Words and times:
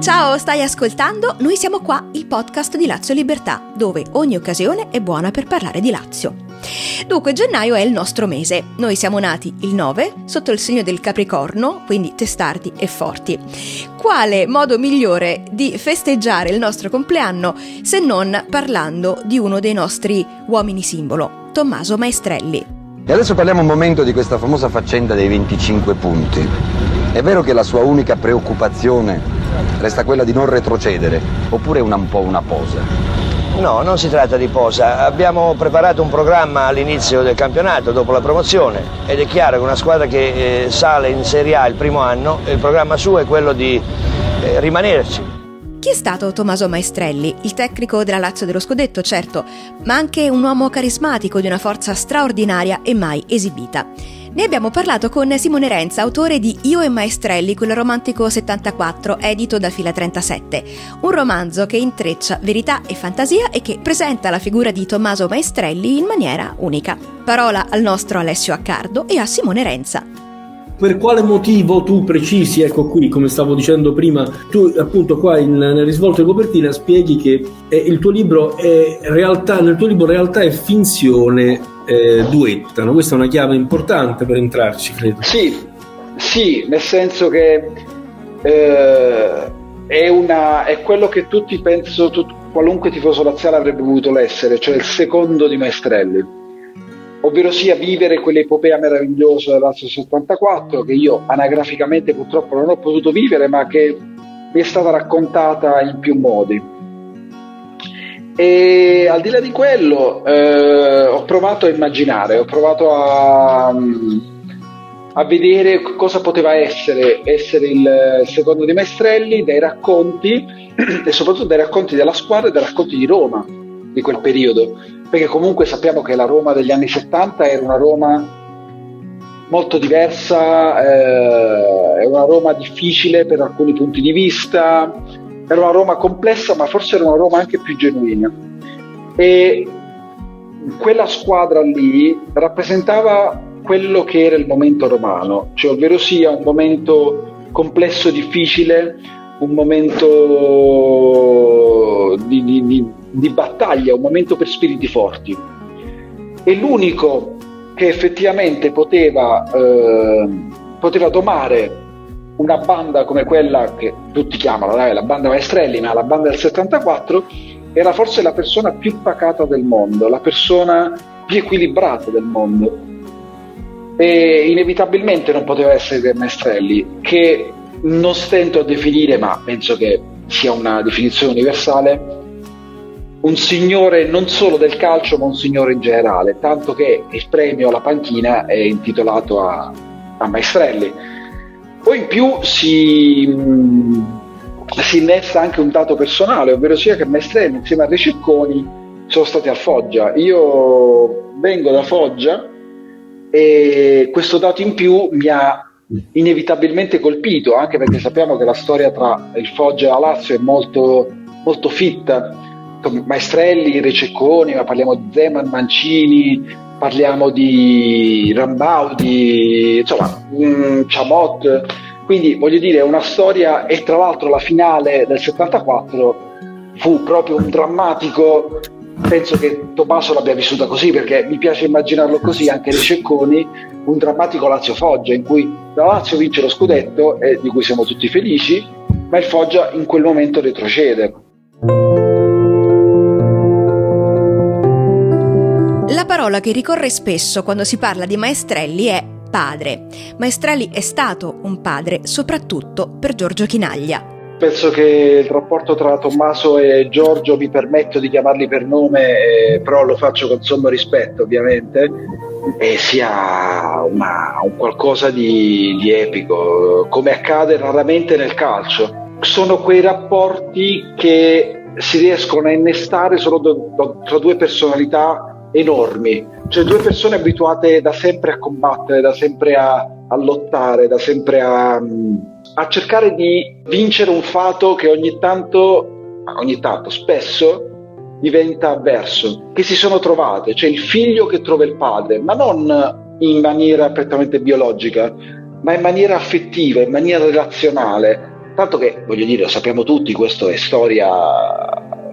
Ciao, 0.00 0.38
stai 0.38 0.62
ascoltando? 0.62 1.34
Noi 1.40 1.56
siamo 1.56 1.80
qua, 1.80 2.06
il 2.12 2.26
podcast 2.26 2.76
di 2.76 2.86
Lazio 2.86 3.14
Libertà, 3.14 3.60
dove 3.74 4.04
ogni 4.12 4.36
occasione 4.36 4.90
è 4.90 5.00
buona 5.00 5.32
per 5.32 5.48
parlare 5.48 5.80
di 5.80 5.90
Lazio. 5.90 6.36
Dunque, 7.04 7.32
gennaio 7.32 7.74
è 7.74 7.80
il 7.80 7.90
nostro 7.90 8.28
mese. 8.28 8.62
Noi 8.76 8.94
siamo 8.94 9.18
nati 9.18 9.52
il 9.62 9.74
9 9.74 10.22
sotto 10.26 10.52
il 10.52 10.60
segno 10.60 10.84
del 10.84 11.00
Capricorno, 11.00 11.82
quindi 11.84 12.14
testardi 12.14 12.72
e 12.76 12.86
forti. 12.86 13.36
Quale 13.98 14.46
modo 14.46 14.78
migliore 14.78 15.42
di 15.50 15.76
festeggiare 15.76 16.50
il 16.50 16.60
nostro 16.60 16.90
compleanno 16.90 17.56
se 17.82 17.98
non 17.98 18.46
parlando 18.48 19.20
di 19.24 19.36
uno 19.36 19.58
dei 19.58 19.72
nostri 19.72 20.24
uomini 20.46 20.82
simbolo, 20.82 21.48
Tommaso 21.50 21.96
Maestrelli? 21.96 22.79
E 23.06 23.12
adesso 23.12 23.34
parliamo 23.34 23.60
un 23.60 23.66
momento 23.66 24.04
di 24.04 24.12
questa 24.12 24.38
famosa 24.38 24.68
faccenda 24.68 25.14
dei 25.14 25.26
25 25.26 25.94
punti. 25.94 26.48
È 27.12 27.22
vero 27.22 27.42
che 27.42 27.52
la 27.52 27.64
sua 27.64 27.80
unica 27.80 28.14
preoccupazione 28.14 29.20
resta 29.80 30.04
quella 30.04 30.22
di 30.22 30.32
non 30.32 30.46
retrocedere, 30.46 31.20
oppure 31.48 31.80
è 31.80 31.82
un 31.82 32.08
po' 32.08 32.20
una 32.20 32.42
posa? 32.42 32.78
No, 33.56 33.82
non 33.82 33.98
si 33.98 34.08
tratta 34.08 34.36
di 34.36 34.46
posa. 34.46 35.04
Abbiamo 35.04 35.54
preparato 35.58 36.02
un 36.02 36.08
programma 36.08 36.66
all'inizio 36.66 37.22
del 37.22 37.34
campionato, 37.34 37.90
dopo 37.90 38.12
la 38.12 38.20
promozione, 38.20 38.82
ed 39.06 39.18
è 39.18 39.26
chiaro 39.26 39.56
che 39.56 39.62
una 39.62 39.74
squadra 39.74 40.06
che 40.06 40.64
eh, 40.64 40.70
sale 40.70 41.08
in 41.08 41.24
Serie 41.24 41.56
A 41.56 41.66
il 41.66 41.74
primo 41.74 41.98
anno, 41.98 42.38
il 42.46 42.58
programma 42.58 42.96
suo 42.96 43.18
è 43.18 43.24
quello 43.24 43.52
di 43.52 43.80
eh, 44.42 44.60
rimanerci. 44.60 45.39
Chi 45.80 45.88
è 45.88 45.94
stato 45.94 46.30
Tommaso 46.34 46.68
Maestrelli? 46.68 47.34
Il 47.40 47.54
tecnico 47.54 48.04
della 48.04 48.18
Lazio 48.18 48.44
dello 48.44 48.60
Scudetto, 48.60 49.00
certo, 49.00 49.46
ma 49.84 49.94
anche 49.94 50.28
un 50.28 50.42
uomo 50.42 50.68
carismatico 50.68 51.40
di 51.40 51.46
una 51.46 51.56
forza 51.56 51.94
straordinaria 51.94 52.82
e 52.82 52.92
mai 52.92 53.24
esibita. 53.26 53.86
Ne 54.32 54.44
abbiamo 54.44 54.68
parlato 54.68 55.08
con 55.08 55.38
Simone 55.38 55.68
Renza, 55.68 56.02
autore 56.02 56.38
di 56.38 56.54
Io 56.64 56.82
e 56.82 56.90
Maestrelli, 56.90 57.56
quel 57.56 57.74
romantico 57.74 58.28
74, 58.28 59.18
edito 59.20 59.56
da 59.56 59.70
Fila 59.70 59.90
37. 59.90 60.64
Un 61.00 61.10
romanzo 61.12 61.64
che 61.64 61.78
intreccia 61.78 62.38
verità 62.42 62.82
e 62.86 62.94
fantasia 62.94 63.48
e 63.48 63.62
che 63.62 63.78
presenta 63.82 64.28
la 64.28 64.38
figura 64.38 64.70
di 64.72 64.84
Tommaso 64.84 65.28
Maestrelli 65.28 65.96
in 65.96 66.04
maniera 66.04 66.54
unica. 66.58 66.98
Parola 67.24 67.68
al 67.70 67.80
nostro 67.80 68.18
Alessio 68.18 68.52
Accardo 68.52 69.08
e 69.08 69.16
a 69.16 69.24
Simone 69.24 69.62
Renza 69.62 70.28
per 70.80 70.96
quale 70.96 71.22
motivo 71.22 71.82
tu 71.82 72.04
precisi, 72.04 72.62
ecco 72.62 72.86
qui, 72.86 73.10
come 73.10 73.28
stavo 73.28 73.54
dicendo 73.54 73.92
prima, 73.92 74.26
tu 74.48 74.72
appunto 74.78 75.18
qua 75.18 75.38
in, 75.38 75.58
nel 75.58 75.84
risvolto 75.84 76.22
di 76.22 76.26
copertina 76.26 76.72
spieghi 76.72 77.16
che 77.16 77.46
eh, 77.68 77.76
il 77.76 77.98
tuo 77.98 78.10
libro 78.10 78.56
è 78.56 78.98
realtà, 79.02 79.60
nel 79.60 79.76
tuo 79.76 79.86
libro 79.86 80.06
realtà 80.06 80.40
e 80.40 80.50
finzione 80.50 81.60
eh, 81.84 82.24
duettano. 82.30 82.94
Questa 82.94 83.14
è 83.14 83.18
una 83.18 83.28
chiave 83.28 83.56
importante 83.56 84.24
per 84.24 84.36
entrarci, 84.36 84.94
credo. 84.94 85.18
Sì, 85.20 85.54
sì, 86.16 86.64
nel 86.66 86.80
senso 86.80 87.28
che 87.28 87.70
eh, 88.40 89.52
è, 89.86 90.08
una, 90.08 90.64
è, 90.64 90.80
quello 90.80 91.08
che 91.08 91.28
tutti 91.28 91.60
penso, 91.60 92.08
tut, 92.08 92.32
qualunque 92.52 92.90
tifoso 92.90 93.22
laziale 93.22 93.56
avrebbe 93.56 93.82
voluto 93.82 94.10
l'essere, 94.10 94.58
cioè 94.58 94.76
il 94.76 94.82
secondo 94.82 95.46
di 95.46 95.58
Maestrelli 95.58 96.38
ovvero 97.22 97.50
sia 97.50 97.74
vivere 97.74 98.20
quell'epopea 98.20 98.78
meravigliosa 98.78 99.52
dell'Azio 99.52 99.88
74 99.88 100.82
che 100.82 100.92
io 100.92 101.22
anagraficamente 101.26 102.14
purtroppo 102.14 102.54
non 102.54 102.70
ho 102.70 102.76
potuto 102.78 103.10
vivere 103.10 103.46
ma 103.48 103.66
che 103.66 103.96
mi 104.52 104.60
è 104.60 104.64
stata 104.64 104.90
raccontata 104.90 105.80
in 105.80 105.98
più 106.00 106.14
modi. 106.18 106.78
E 108.36 109.06
al 109.06 109.20
di 109.20 109.28
là 109.28 109.40
di 109.40 109.50
quello 109.50 110.24
eh, 110.24 111.06
ho 111.06 111.24
provato 111.24 111.66
a 111.66 111.68
immaginare, 111.68 112.38
ho 112.38 112.44
provato 112.46 112.90
a, 112.90 113.68
a, 113.68 115.24
vedere 115.24 115.82
cosa 115.82 116.22
poteva 116.22 116.54
essere 116.54 117.20
essere 117.24 117.66
il 117.66 118.22
secondo 118.24 118.64
di 118.64 118.72
Maestrelli 118.72 119.44
dai 119.44 119.58
racconti 119.58 120.72
e 121.04 121.12
soprattutto 121.12 121.46
dai 121.46 121.58
racconti 121.58 121.94
della 121.96 122.14
squadra 122.14 122.48
e 122.48 122.52
dai 122.52 122.62
racconti 122.62 122.96
di 122.96 123.04
Roma 123.04 123.44
di 123.92 124.00
quel 124.00 124.20
periodo 124.20 124.99
perché 125.10 125.26
comunque 125.26 125.66
sappiamo 125.66 126.02
che 126.02 126.14
la 126.14 126.24
Roma 126.24 126.52
degli 126.52 126.70
anni 126.70 126.86
70 126.86 127.48
era 127.48 127.62
una 127.62 127.76
Roma 127.76 128.38
molto 129.48 129.78
diversa, 129.78 130.80
eh, 130.80 132.02
è 132.02 132.06
una 132.06 132.24
Roma 132.24 132.52
difficile 132.52 133.26
per 133.26 133.40
alcuni 133.40 133.72
punti 133.72 134.00
di 134.00 134.12
vista, 134.12 134.94
era 135.48 135.60
una 135.60 135.72
Roma 135.72 135.96
complessa, 135.96 136.54
ma 136.54 136.66
forse 136.66 136.94
era 136.94 137.06
una 137.06 137.16
Roma 137.16 137.38
anche 137.38 137.58
più 137.58 137.76
genuina. 137.76 138.32
E 139.16 139.66
quella 140.78 141.06
squadra 141.06 141.60
lì 141.62 142.16
rappresentava 142.32 143.48
quello 143.64 144.04
che 144.04 144.24
era 144.24 144.36
il 144.36 144.46
momento 144.46 144.86
romano, 144.86 145.50
cioè 145.54 145.72
ovvero 145.72 145.98
sia 145.98 146.30
un 146.30 146.44
momento 146.44 147.48
complesso, 147.50 148.10
difficile, 148.10 148.96
un 149.40 149.50
momento 149.50 150.06
di, 152.26 152.44
di, 152.44 152.64
di 152.64 152.86
di 153.10 153.28
battaglia, 153.30 153.94
un 153.94 154.00
momento 154.00 154.36
per 154.36 154.48
spiriti 154.48 154.86
forti. 154.86 155.36
E 156.42 156.54
l'unico 156.54 157.36
che 157.74 157.88
effettivamente 157.88 158.72
poteva, 158.72 159.50
eh, 159.52 160.28
poteva 160.78 161.08
domare 161.08 161.88
una 162.36 162.58
banda 162.58 163.04
come 163.04 163.24
quella 163.24 163.74
che 163.76 163.92
tutti 164.12 164.36
chiamano 164.36 164.74
dai, 164.74 164.94
la 164.94 165.02
banda 165.02 165.28
Maestrelli, 165.28 165.80
ma 165.80 165.92
la 165.92 166.02
banda 166.02 166.30
del 166.30 166.38
74, 166.38 167.24
era 167.72 167.92
forse 167.92 168.22
la 168.22 168.32
persona 168.32 168.72
più 168.72 169.00
pacata 169.02 169.44
del 169.44 169.62
mondo, 169.62 170.08
la 170.08 170.20
persona 170.20 170.92
più 171.26 171.38
equilibrata 171.38 172.10
del 172.10 172.22
mondo. 172.22 172.88
E 173.96 174.46
inevitabilmente 174.48 175.32
non 175.32 175.44
poteva 175.44 175.72
essere 175.72 176.14
Maestrelli, 176.14 176.98
che 177.02 177.52
non 177.82 178.14
stento 178.14 178.60
a 178.60 178.64
definire, 178.64 179.18
ma 179.18 179.40
penso 179.44 179.76
che 179.76 180.00
sia 180.26 180.52
una 180.52 180.82
definizione 180.82 181.32
universale, 181.32 182.19
un 183.22 183.36
signore 183.36 184.06
non 184.06 184.28
solo 184.28 184.56
del 184.56 184.76
calcio 184.76 185.18
ma 185.18 185.26
un 185.26 185.34
signore 185.34 185.72
in 185.72 185.80
generale, 185.80 186.38
tanto 186.40 186.74
che 186.74 187.04
il 187.08 187.26
premio 187.28 187.68
alla 187.68 187.80
panchina 187.80 188.46
è 188.46 188.56
intitolato 188.56 189.40
a, 189.40 189.72
a 190.18 190.26
Maestrelli. 190.26 190.92
Poi 191.82 191.98
in 191.98 192.06
più 192.06 192.38
si, 192.42 193.26
mh, 193.26 194.20
si 194.80 194.98
innesta 194.98 195.40
anche 195.40 195.60
un 195.60 195.70
dato 195.70 195.96
personale, 195.96 196.52
ovvero 196.52 196.76
sia 196.76 196.96
che 196.96 197.04
Maestrelli 197.04 197.56
insieme 197.56 197.84
a 197.84 197.86
Rececconi 197.86 198.78
sono 199.06 199.24
stati 199.24 199.48
a 199.48 199.54
Foggia. 199.54 200.14
Io 200.14 201.32
vengo 201.40 201.70
da 201.70 201.82
Foggia 201.82 202.48
e 203.30 204.08
questo 204.12 204.38
dato 204.38 204.62
in 204.62 204.74
più 204.74 205.08
mi 205.12 205.28
ha 205.28 205.64
inevitabilmente 206.12 207.00
colpito, 207.00 207.54
anche 207.54 207.76
perché 207.76 207.98
sappiamo 207.98 208.36
che 208.36 208.44
la 208.44 208.54
storia 208.54 208.90
tra 208.90 209.30
il 209.34 209.46
Foggia 209.48 209.88
e 209.88 209.90
la 209.90 209.98
Lazio 209.98 210.36
è 210.36 210.38
molto, 210.38 211.10
molto 211.44 211.68
fitta 211.68 212.48
Maestrelli, 212.88 213.80
Rececconi, 213.80 214.54
ma 214.54 214.64
parliamo 214.64 214.94
di 214.94 215.08
Zeman, 215.12 215.48
Mancini, 215.48 216.68
parliamo 216.78 217.30
di 217.30 218.32
Rambaudi, 218.34 219.78
insomma, 219.80 220.24
mm, 220.34 220.82
Chamot. 220.86 221.66
Quindi 222.06 222.34
voglio 222.34 222.58
dire, 222.58 222.78
è 222.78 222.82
una 222.82 223.02
storia 223.02 223.66
e 223.66 223.82
tra 223.82 223.98
l'altro 223.98 224.30
la 224.30 224.38
finale 224.38 225.04
del 225.06 225.18
74 225.18 226.28
fu 226.76 227.02
proprio 227.02 227.36
un 227.36 227.50
drammatico, 227.50 228.60
penso 229.08 229.36
che 229.38 229.60
Tommaso 229.74 230.14
l'abbia 230.14 230.34
vissuta 230.34 230.66
così 230.66 230.90
perché 230.90 231.24
mi 231.28 231.38
piace 231.38 231.66
immaginarlo 231.66 232.18
così, 232.18 232.48
anche 232.48 232.70
Rececconi, 232.70 233.46
un 233.84 233.98
drammatico 233.98 234.48
Lazio 234.48 234.74
Foggia 234.74 235.14
in 235.14 235.22
cui 235.22 235.52
la 235.74 235.84
Lazio 235.84 236.16
vince 236.16 236.40
lo 236.40 236.48
scudetto 236.48 237.20
e 237.20 237.38
di 237.40 237.48
cui 237.50 237.62
siamo 237.62 237.84
tutti 237.84 238.08
felici, 238.08 238.64
ma 239.10 239.18
il 239.18 239.24
Foggia 239.24 239.70
in 239.72 239.84
quel 239.84 240.02
momento 240.02 240.40
retrocede. 240.40 241.12
Parola 246.20 246.40
che 246.40 246.52
ricorre 246.52 246.90
spesso 246.90 247.42
quando 247.42 247.64
si 247.64 247.78
parla 247.78 248.04
di 248.04 248.18
Maestrelli 248.18 248.84
è 248.84 249.02
padre. 249.30 249.86
Maestrelli 250.18 250.68
è 250.70 250.80
stato 250.80 251.38
un 251.44 251.62
padre 251.62 252.00
soprattutto 252.02 252.90
per 253.00 253.14
Giorgio 253.14 253.46
Chinaglia. 253.46 254.04
Penso 254.36 254.68
che 254.68 255.22
il 255.24 255.30
rapporto 255.30 255.74
tra 255.74 255.96
Tommaso 255.96 256.58
e 256.58 256.88
Giorgio 256.90 257.38
mi 257.38 257.48
permetto 257.48 257.98
di 257.98 258.10
chiamarli 258.10 258.48
per 258.48 258.66
nome, 258.66 259.00
eh, 259.00 259.60
però 259.60 259.82
lo 259.82 259.96
faccio 259.96 260.28
con 260.28 260.42
sommo 260.42 260.68
rispetto 260.68 261.22
ovviamente, 261.22 261.90
e 262.58 262.76
sia 262.76 263.82
una, 263.90 264.40
un 264.42 264.58
qualcosa 264.58 265.08
di, 265.08 265.78
di 265.80 265.90
epico, 265.90 266.86
come 266.90 267.12
accade 267.12 267.56
raramente 267.56 268.18
nel 268.18 268.34
calcio. 268.34 269.16
Sono 269.20 269.56
quei 269.62 269.80
rapporti 269.80 270.92
che 270.96 271.62
si 271.78 271.96
riescono 271.98 272.48
a 272.48 272.52
innestare 272.52 273.16
solo 273.16 273.38
do, 273.38 273.72
do, 273.74 274.02
tra 274.04 274.18
due 274.18 274.36
personalità 274.36 275.29
enormi, 275.52 276.26
cioè 276.48 276.64
due 276.64 276.78
persone 276.78 277.16
abituate 277.16 277.80
da 277.80 277.92
sempre 277.92 278.32
a 278.32 278.38
combattere, 278.38 279.00
da 279.00 279.12
sempre 279.12 279.54
a, 279.54 279.88
a 280.08 280.16
lottare, 280.16 280.86
da 280.88 280.98
sempre 280.98 281.40
a, 281.40 281.74
a, 282.54 282.68
cercare 282.68 283.14
di 283.14 283.56
vincere 283.66 284.10
un 284.10 284.22
fato 284.22 284.74
che 284.74 284.88
ogni 284.88 285.18
tanto, 285.18 286.22
ogni 286.38 286.60
tanto, 286.60 286.90
spesso 286.90 287.66
diventa 288.20 288.70
avverso, 288.70 289.50
che 289.52 289.62
si 289.62 289.74
sono 289.74 289.98
trovate, 289.98 290.54
cioè 290.54 290.70
il 290.70 290.78
figlio 290.78 291.26
che 291.26 291.40
trova 291.40 291.64
il 291.64 291.76
padre, 291.76 292.18
ma 292.20 292.34
non 292.34 293.16
in 293.20 293.40
maniera 293.40 293.90
prettamente 293.90 294.40
biologica, 294.40 295.14
ma 295.62 295.74
in 295.74 295.80
maniera 295.80 296.16
affettiva, 296.16 296.80
in 296.80 296.90
maniera 296.90 297.24
relazionale. 297.24 298.28
Tanto 298.54 298.78
che, 298.78 299.04
voglio 299.06 299.24
dire, 299.24 299.42
lo 299.42 299.48
sappiamo 299.48 299.84
tutti, 299.84 300.12
questo 300.12 300.48
è 300.48 300.56
storia 300.56 301.08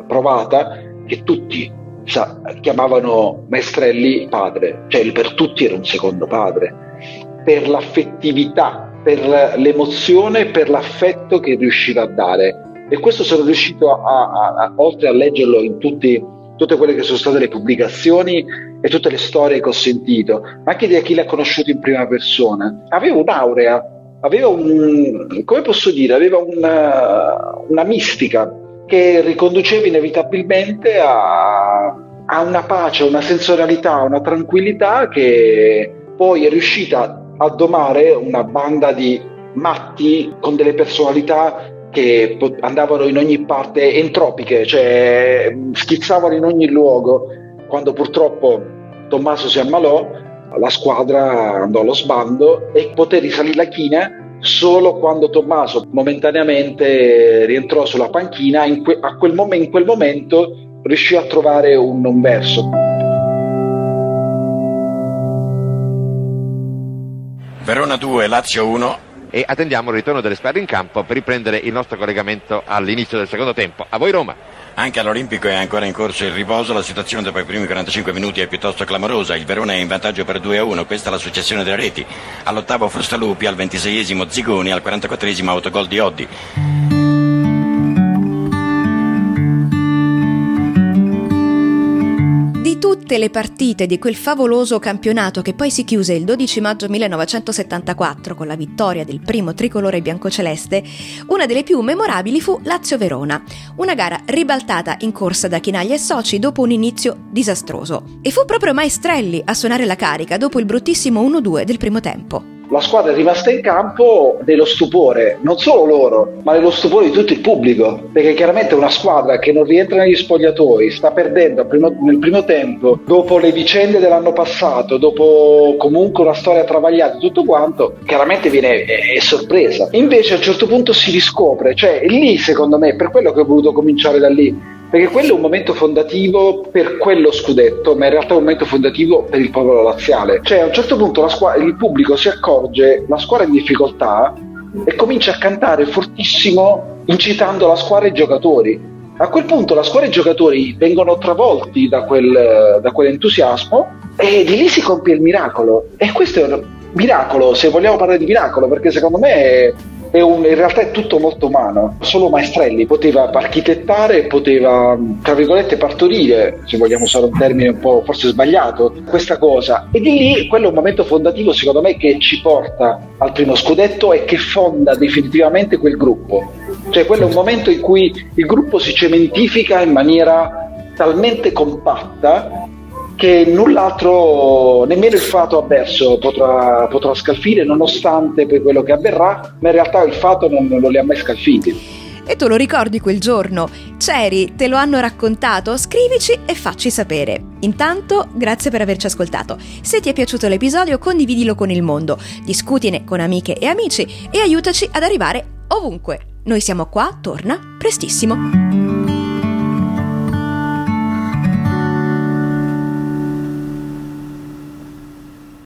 provata, 0.08 0.78
che 1.06 1.24
tutti 1.24 1.72
sa, 2.08 2.40
chiamavano 2.62 3.46
Maestrelli 3.50 4.28
padre, 4.30 4.86
cioè 4.88 5.12
per 5.12 5.34
tutti 5.34 5.66
era 5.66 5.76
un 5.76 5.86
secondo 5.86 6.26
padre, 6.26 6.74
per 7.44 7.68
l'affettività, 7.68 8.92
per 9.04 9.20
l'emozione, 9.58 10.48
per 10.48 10.70
l'affetto 10.70 11.40
che 11.40 11.56
riusciva 11.56 12.04
a 12.04 12.08
dare. 12.08 12.62
E 12.90 13.00
questo 13.00 13.24
sono 13.24 13.44
riuscito, 13.44 13.92
a, 13.92 14.32
a, 14.32 14.54
a, 14.56 14.74
oltre 14.78 15.10
a 15.10 15.12
leggerlo 15.12 15.62
in 15.62 15.78
tutti, 15.78 16.24
tutte 16.56 16.78
quelle 16.78 16.96
che 16.96 17.04
sono 17.04 17.18
state 17.18 17.40
le 17.40 17.50
pubblicazioni 17.50 18.46
e 18.80 18.90
tutte 18.90 19.10
le 19.10 19.18
storie 19.18 19.60
che 19.60 19.68
ho 19.68 19.74
sentito, 19.74 20.42
ma 20.64 20.72
anche 20.72 20.88
di 20.88 21.02
chi 21.02 21.14
l'ha 21.14 21.26
conosciuto 21.26 21.72
in 21.72 21.80
prima 21.80 22.08
persona, 22.08 22.86
aveva 22.90 23.18
un'aurea, 23.18 23.84
aveva 24.22 24.48
un, 24.48 25.44
come 25.44 25.62
posso 25.62 25.92
dire, 25.92 26.14
aveva 26.14 26.38
una, 26.38 27.62
una 27.68 27.84
mistica 27.84 28.50
che 28.88 29.22
riconduceva 29.22 29.86
inevitabilmente 29.86 30.98
a, 30.98 31.88
a 32.26 32.42
una 32.42 32.64
pace, 32.64 33.04
una 33.04 33.22
sensorialità, 33.22 33.98
una 33.98 34.22
tranquillità 34.22 35.10
che 35.10 35.94
poi 36.16 36.46
è 36.46 36.50
riuscita 36.50 37.22
a 37.38 37.50
domare 37.50 38.12
una 38.12 38.44
banda 38.44 38.92
di 38.94 39.22
matti 39.54 40.34
con 40.40 40.56
delle 40.56 40.74
personalità 40.74 41.70
che 41.92 42.38
andavano 42.62 43.04
in 43.04 43.18
ogni 43.18 43.46
parte 43.46 43.94
entropiche, 43.96 44.66
cioè 44.66 45.56
schizzavano 45.74 46.36
in 46.36 46.44
ogni 46.44 46.68
luogo. 46.68 47.28
Quando 47.68 47.94
purtroppo 47.94 48.64
Tommaso 49.10 49.50
si 49.50 49.60
ammalò, 49.60 50.10
la 50.58 50.70
squadra 50.70 51.64
andò 51.64 51.82
allo 51.82 51.94
sbando 51.94 52.74
e 52.74 52.92
poté 52.96 53.20
risalire 53.20 53.56
la 53.56 53.66
china 53.66 54.17
solo 54.40 55.00
quando 55.00 55.30
Tommaso 55.30 55.88
momentaneamente 55.92 57.46
rientrò 57.46 57.86
sulla 57.86 58.10
panchina, 58.10 58.66
in, 58.66 58.84
que- 58.84 59.00
quel 59.18 59.34
mom- 59.34 59.54
in 59.54 59.70
quel 59.70 59.86
momento 59.86 60.80
riuscì 60.84 61.16
a 61.16 61.24
trovare 61.24 61.76
un, 61.76 62.06
un 62.06 62.22
verso. 62.22 62.70
Verona 67.64 67.98
2, 67.98 68.28
Lazio 68.28 68.66
1. 68.68 69.07
E 69.30 69.44
attendiamo 69.46 69.90
il 69.90 69.98
ritorno 69.98 70.22
delle 70.22 70.36
squadre 70.36 70.60
in 70.60 70.66
campo 70.66 71.04
per 71.04 71.16
riprendere 71.16 71.58
il 71.58 71.74
nostro 71.74 71.98
collegamento 71.98 72.64
all'inizio 72.66 73.18
del 73.18 73.28
secondo 73.28 73.54
tempo. 73.54 73.86
A 73.90 73.98
voi 73.98 74.12
Roma. 74.12 74.36
Anche 74.76 75.00
all'Olimpico 75.00 75.48
è 75.48 75.56
ancora 75.56 75.86
in 75.86 75.92
corso 75.92 76.24
il 76.24 76.32
riposo, 76.32 76.72
la 76.72 76.84
situazione 76.84 77.24
dopo 77.24 77.40
i 77.40 77.46
primi 77.46 77.66
45 77.66 78.14
minuti 78.14 78.42
è 78.42 78.48
piuttosto 78.48 78.86
clamorosa, 78.86 79.36
il 79.36 79.44
Verona 79.44 79.74
è 79.74 79.78
in 79.78 79.88
vantaggio 79.88 80.24
per 80.24 80.40
2 80.40 80.60
a 80.60 80.64
1, 80.64 80.86
questa 80.86 81.10
è 81.10 81.12
la 81.12 81.18
successione 81.18 81.64
delle 81.64 81.78
reti. 81.78 82.06
All'ottavo 82.44 82.88
Frustalupi, 82.88 83.48
al 83.48 83.56
ventiseiesimo 83.56 84.30
Zigoni, 84.30 84.72
al 84.72 84.84
44esimo 84.86 85.48
autogol 85.48 85.88
di 85.88 86.00
Oddi. 86.00 86.28
Tutte 93.08 93.22
le 93.22 93.30
partite 93.30 93.86
di 93.86 94.00
quel 94.00 94.18
favoloso 94.18 94.80
campionato 94.80 95.42
che 95.42 95.54
poi 95.54 95.72
si 95.72 95.86
chiuse 95.86 96.12
il 96.12 96.26
12 96.26 96.60
maggio 96.60 96.90
1974 96.90 98.36
con 98.36 98.48
la 98.48 98.58
vittoria 98.58 99.06
del 99.06 99.22
primo 99.22 99.54
tricolore 99.54 100.02
biancoceleste, 100.02 100.84
una 101.28 101.46
delle 101.46 101.64
più 101.64 101.80
memorabili 101.80 102.42
fu 102.42 102.60
Lazio-Verona, 102.62 103.42
una 103.78 103.94
gara 103.94 104.20
ribaltata 104.26 104.98
in 105.00 105.14
corsa 105.14 105.48
da 105.48 105.60
Chinaglia 105.60 105.96
e 105.96 106.00
soci 106.00 106.38
dopo 106.38 106.64
un 106.64 106.72
inizio 106.72 107.28
disastroso. 107.32 108.20
E 108.22 108.30
fu 108.30 108.44
proprio 108.44 108.74
Maestrelli 108.74 109.42
a 109.42 109.54
suonare 109.54 109.86
la 109.86 109.96
carica 109.96 110.36
dopo 110.36 110.60
il 110.60 110.66
bruttissimo 110.66 111.22
1-2 111.22 111.64
del 111.64 111.78
primo 111.78 112.02
tempo 112.02 112.57
la 112.70 112.82
squadra 112.82 113.12
è 113.12 113.16
rimasta 113.16 113.52
in 113.52 113.62
campo 113.62 114.40
nello 114.46 114.66
stupore, 114.66 115.38
non 115.42 115.58
solo 115.58 115.86
loro, 115.86 116.34
ma 116.44 116.54
nello 116.54 116.72
stupore 116.72 117.06
di 117.06 117.12
tutto 117.12 117.34
il 117.34 117.40
pubblico, 117.40 118.10
perché 118.12 118.34
chiaramente 118.34 118.76
una 118.76 118.90
squadra 118.90 119.40
che 119.40 119.52
non 119.52 119.64
rientra 119.64 120.02
negli 120.02 120.16
spogliatoi, 120.16 120.92
sta 120.92 121.12
perdendo 121.12 121.66
primo, 121.66 121.96
nel 122.02 122.20
primo 122.20 122.44
tempo, 122.44 123.00
dopo 123.06 123.38
le 123.38 123.52
vicende 123.52 124.00
dell'anno 124.00 124.34
passato, 124.34 124.98
dopo 124.98 125.76
comunque 125.78 126.24
una 126.24 126.34
storia 126.34 126.64
travagliata 126.64 127.18
e 127.18 127.20
tutto 127.20 127.44
quanto, 127.44 127.96
chiaramente 128.06 128.50
viene 128.50 128.84
è, 128.84 129.16
è 129.16 129.20
sorpresa. 129.20 129.88
Invece 129.92 130.34
a 130.34 130.38
un 130.38 130.44
certo 130.44 130.68
punto 130.68 130.94
si 130.94 131.12
riscopre, 131.12 131.76
cioè 131.76 132.02
lì 132.06 132.38
secondo 132.38 132.78
me, 132.78 132.96
per 132.96 133.12
quello 133.12 133.32
che 133.32 133.42
ho 133.42 133.46
voluto 133.46 133.72
cominciare 133.72 134.20
da 134.20 134.30
lì, 134.30 134.76
perché 134.90 135.08
quello 135.08 135.30
è 135.30 135.34
un 135.34 135.42
momento 135.42 135.74
fondativo 135.74 136.62
per 136.72 136.98
quello 136.98 137.32
scudetto, 137.32 137.96
ma 137.96 138.06
in 138.06 138.12
realtà 138.12 138.34
è 138.34 138.38
un 138.38 138.44
momento 138.44 138.66
fondativo 138.66 139.24
per 139.24 139.40
il 139.40 139.50
popolo 139.50 139.84
laziale. 139.84 140.40
Cioè 140.44 140.60
a 140.60 140.66
un 140.66 140.74
certo 140.74 140.96
punto 140.96 141.28
squadra, 141.28 141.64
il 141.64 141.76
pubblico 141.76 142.16
si 142.16 142.30
accorge, 142.30 143.06
la 143.08 143.18
squadra 143.18 143.46
è 143.46 143.50
in 143.50 143.56
difficoltà 143.56 144.34
e 144.86 144.96
comincia 144.96 145.32
a 145.32 145.38
cantare 145.38 145.86
fortissimo 145.86 147.02
incitando 147.06 147.68
la 147.68 147.76
squadra 147.76 148.08
e 148.08 148.12
i 148.12 148.14
giocatori. 148.14 148.96
A 149.18 149.30
quel 149.30 149.46
punto 149.46 149.74
la 149.74 149.84
squadra 149.84 150.06
e 150.06 150.10
i 150.10 150.14
giocatori 150.14 150.76
vengono 150.78 151.18
travolti 151.18 151.90
da, 151.90 152.04
quel, 152.04 152.80
da 152.82 152.92
quell'entusiasmo 152.92 153.96
e 154.16 154.44
di 154.46 154.56
lì 154.56 154.68
si 154.70 154.82
compie 154.82 155.16
il 155.16 155.22
miracolo. 155.22 155.88
E 155.98 156.12
questo 156.12 156.40
è 156.40 156.44
un 156.44 156.64
miracolo, 156.94 157.54
se 157.54 157.70
vogliamo 157.70 157.98
parlare 157.98 158.20
di 158.20 158.26
miracolo, 158.26 158.68
perché 158.68 158.92
secondo 158.92 159.18
me 159.18 159.74
un, 160.14 160.46
in 160.46 160.56
realtà 160.56 160.82
è 160.82 160.92
tutto 160.92 161.20
molto 161.20 161.48
umano. 161.48 161.98
Solo 162.02 162.30
Maestrelli 162.30 162.86
poteva 162.86 163.30
architettare, 163.32 164.24
poteva, 164.28 164.98
tra 165.22 165.34
virgolette, 165.34 165.78
partorire, 165.78 166.62
se 166.66 166.78
vogliamo 166.78 167.04
usare 167.04 167.26
un 167.26 167.38
termine 167.38 167.70
un 167.70 167.80
po' 167.80 168.02
forse 168.06 168.30
sbagliato, 168.30 168.94
questa 169.08 169.38
cosa. 169.38 169.90
E 169.92 170.00
di 170.00 170.18
lì 170.18 170.48
quello 170.48 170.66
è 170.66 170.70
un 170.70 170.76
momento 170.76 171.04
fondativo, 171.04 171.54
secondo 171.54 171.82
me, 171.82 171.98
che 171.98 172.18
ci 172.20 172.42
porta 172.42 173.00
al 173.18 173.32
primo 173.32 173.56
scudetto 173.56 174.14
e 174.14 174.26
che 174.26 174.38
fonda 174.38 174.96
definitivamente 174.96 175.78
quel 175.78 175.98
gruppo. 175.98 176.52
Cioè 176.90 177.06
quello 177.06 177.24
è 177.24 177.26
un 177.26 177.34
momento 177.34 177.70
in 177.70 177.82
cui 177.82 178.14
il 178.34 178.46
gruppo 178.46 178.80
si 178.80 178.94
cementifica 178.94 179.82
in 179.82 179.92
maniera 179.92 180.92
talmente 180.96 181.52
compatta 181.52 182.68
che 183.18 183.46
null'altro, 183.48 184.86
nemmeno 184.86 185.16
il 185.16 185.22
fato 185.22 185.62
avverso 185.62 186.18
potrà, 186.20 186.88
potrà 186.88 187.14
scalfire, 187.16 187.66
nonostante 187.66 188.46
poi 188.46 188.62
quello 188.62 188.84
che 188.84 188.94
avverrà, 188.94 189.56
ma 189.60 189.70
in 189.70 189.74
realtà 189.74 190.04
il 190.04 190.14
fato 190.14 190.48
non, 190.48 190.68
non 190.68 190.92
li 190.92 190.98
ha 190.98 191.04
mai 191.04 191.18
scalfiti. 191.18 191.96
E 192.30 192.36
tu 192.36 192.48
lo 192.48 192.56
ricordi 192.56 193.00
quel 193.00 193.20
giorno? 193.20 193.70
C'eri, 193.98 194.54
te 194.56 194.68
lo 194.68 194.76
hanno 194.76 195.00
raccontato? 195.00 195.78
Scrivici 195.78 196.38
e 196.46 196.54
facci 196.54 196.92
sapere. 196.92 197.42
Intanto, 197.62 198.28
grazie 198.34 198.70
per 198.70 198.82
averci 198.82 199.08
ascoltato. 199.08 199.58
Se 199.82 200.00
ti 200.02 200.10
è 200.10 200.14
piaciuto 200.14 200.48
l'episodio, 200.48 201.00
condividilo 201.00 201.56
con 201.56 201.72
il 201.72 201.82
mondo, 201.82 202.20
discutine 202.44 203.04
con 203.04 203.22
amiche 203.22 203.58
e 203.58 203.66
amici 203.66 204.06
e 204.30 204.40
aiutaci 204.40 204.88
ad 204.92 205.04
arrivare 205.04 205.64
ovunque. 205.70 206.20
Noi 206.44 206.60
siamo 206.60 206.88
qua, 206.88 207.18
torna 207.20 207.60
prestissimo. 207.78 209.07